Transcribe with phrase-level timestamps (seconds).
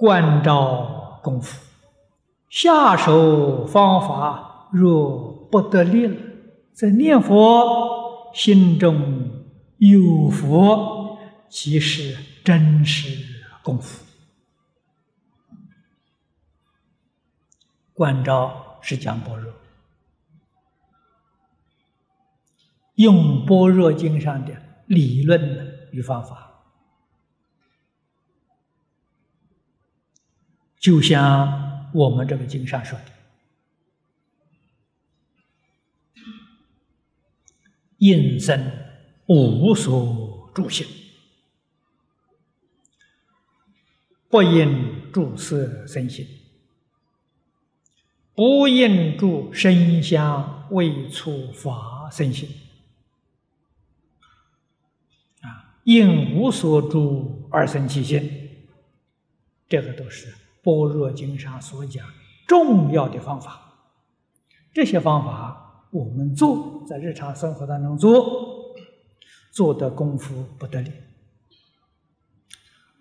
[0.00, 1.62] 观照功夫，
[2.48, 6.16] 下手方法若不得力了，
[6.72, 9.30] 在念佛，心中
[9.76, 11.18] 有佛，
[11.50, 13.22] 即是真实
[13.62, 14.02] 功夫。
[17.92, 19.52] 观照是讲般若，
[22.94, 24.54] 用般若经上的
[24.86, 26.49] 理论与方法，
[30.80, 33.04] 就像我们这个经上说的
[37.98, 38.72] ：“应身
[39.26, 40.86] 无所住心，
[44.28, 46.26] 不应住色身心。”
[48.32, 52.48] 不应住声香味触法身心
[55.42, 58.64] 啊，应无所住而生其心。
[59.68, 62.04] 这个都是般若经上所讲
[62.46, 63.60] 重要的方法。
[64.72, 68.74] 这些方法我们做在日常生活当中做，
[69.50, 70.90] 做的功夫不得了。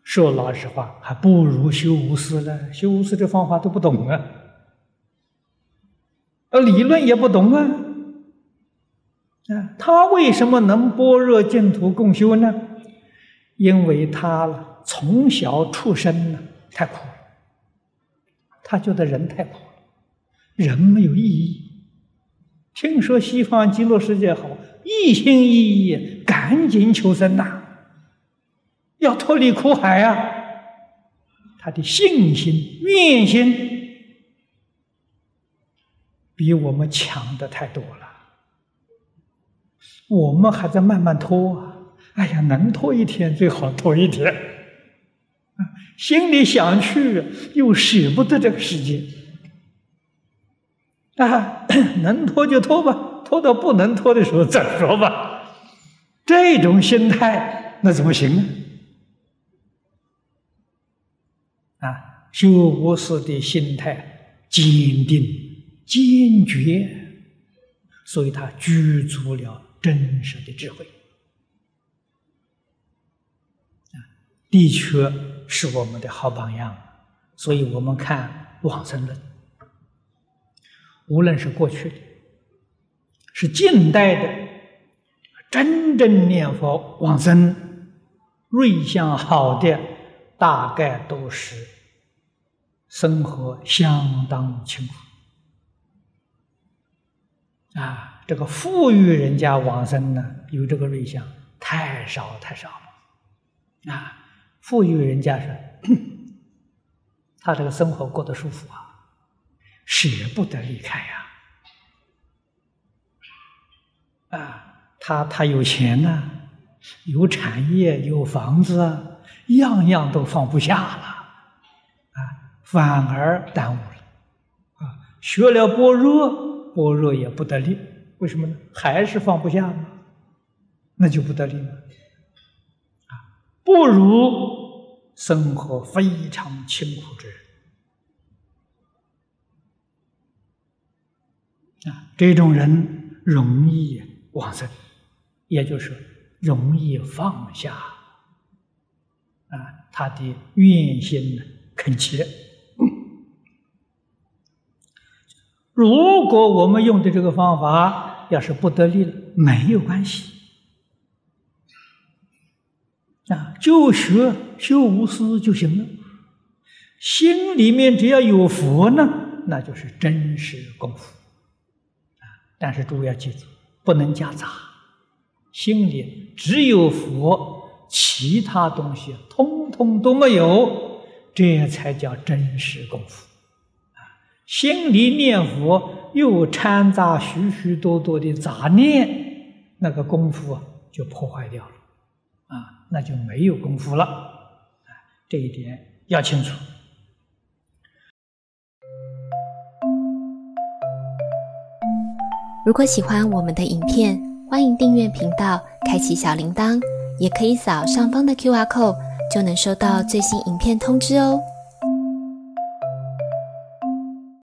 [0.03, 2.73] 说老实话，还不如修无私呢。
[2.73, 4.25] 修无私这方法都不懂啊。
[6.49, 7.61] 而理论也不懂啊，
[9.49, 12.53] 啊，他为什么能般若净土共修呢？
[13.57, 16.39] 因为他从小出生呢
[16.71, 16.97] 太苦，
[18.69, 19.83] 他觉得人太苦了，
[20.55, 21.87] 人没有意义。
[22.75, 27.63] 听说西方极乐世界好，一心一意赶紧求生呐，
[28.99, 30.35] 要脱离苦海啊，
[31.57, 33.79] 他的信心、愿心。
[36.35, 38.07] 比我们强的太多了，
[40.09, 41.77] 我们还在慢慢拖啊！
[42.13, 44.31] 哎呀，能拖一天最好拖一天，
[45.99, 49.03] 心里想去又舍不得这个世界，
[51.17, 51.67] 啊，
[52.01, 55.43] 能拖就拖吧，拖到不能拖的时候再说吧。
[56.25, 58.45] 这种心态那怎么行呢？
[61.79, 64.63] 啊，修无事的心态坚
[65.05, 65.47] 定。
[65.85, 67.17] 坚决，
[68.05, 70.85] 所以他具足了真实的智慧
[73.91, 73.97] 啊，
[74.51, 75.11] 的确
[75.49, 76.77] 是我们的好榜样。
[77.35, 79.21] 所以我们看往生论，
[81.07, 81.95] 无论是过去的，
[83.33, 84.49] 是近代的，
[85.49, 87.55] 真正念佛往生、
[88.49, 89.79] 瑞相好的，
[90.37, 91.65] 大概都是
[92.89, 94.93] 生活相当清苦。
[97.79, 101.25] 啊，这个富裕人家往生呢，有这个瑞相
[101.57, 103.93] 太少太少了。
[103.93, 104.17] 啊，
[104.61, 105.57] 富裕人家是，
[107.41, 109.07] 他这个生活过得舒服啊，
[109.85, 111.25] 舍不得离开呀。
[114.29, 116.23] 啊，他他有钱呢，
[117.05, 118.77] 有产业，有房子，
[119.47, 121.03] 样样都放不下了，
[122.11, 122.19] 啊，
[122.63, 123.97] 反而耽误了。
[124.75, 126.49] 啊，学了般若。
[126.75, 127.77] 般若也不得力，
[128.19, 128.55] 为什么呢？
[128.73, 129.87] 还是放不下吗？
[130.95, 131.73] 那就不得力了。
[133.69, 137.37] 不如生活非常清苦之人。
[141.93, 144.01] 啊，这种人容易
[144.31, 144.67] 往生，
[145.49, 145.95] 也就是
[146.39, 147.75] 容易放下。
[149.49, 151.43] 啊，他的怨心呢，
[151.75, 152.25] 恳切。
[155.73, 160.38] 如果我们用的这个方法要是不得力了，没有关系，
[163.29, 165.85] 啊，就学修无私就行了。
[166.99, 169.07] 心里面只要有佛呢，
[169.47, 171.13] 那就是真实功夫，
[172.17, 172.25] 啊，
[172.59, 173.45] 但是诸位要记住，
[173.83, 174.49] 不能夹杂，
[175.53, 181.01] 心里只有佛，其他东西通通都没有，
[181.33, 183.25] 这才叫真实功夫
[183.93, 184.01] 啊。
[184.45, 190.61] 心里念佛又掺杂许许多多的杂念，那个功夫啊
[190.91, 191.71] 就破坏掉了，
[192.49, 194.05] 啊，那就没有功夫了，
[195.29, 196.51] 这一点要清楚。
[202.65, 204.19] 如果喜欢我们的影片，
[204.49, 206.81] 欢迎订阅频道，开启小铃铛，
[207.19, 208.97] 也可以扫上方的 Q R code，
[209.31, 211.39] 就能收到最新影片通知哦。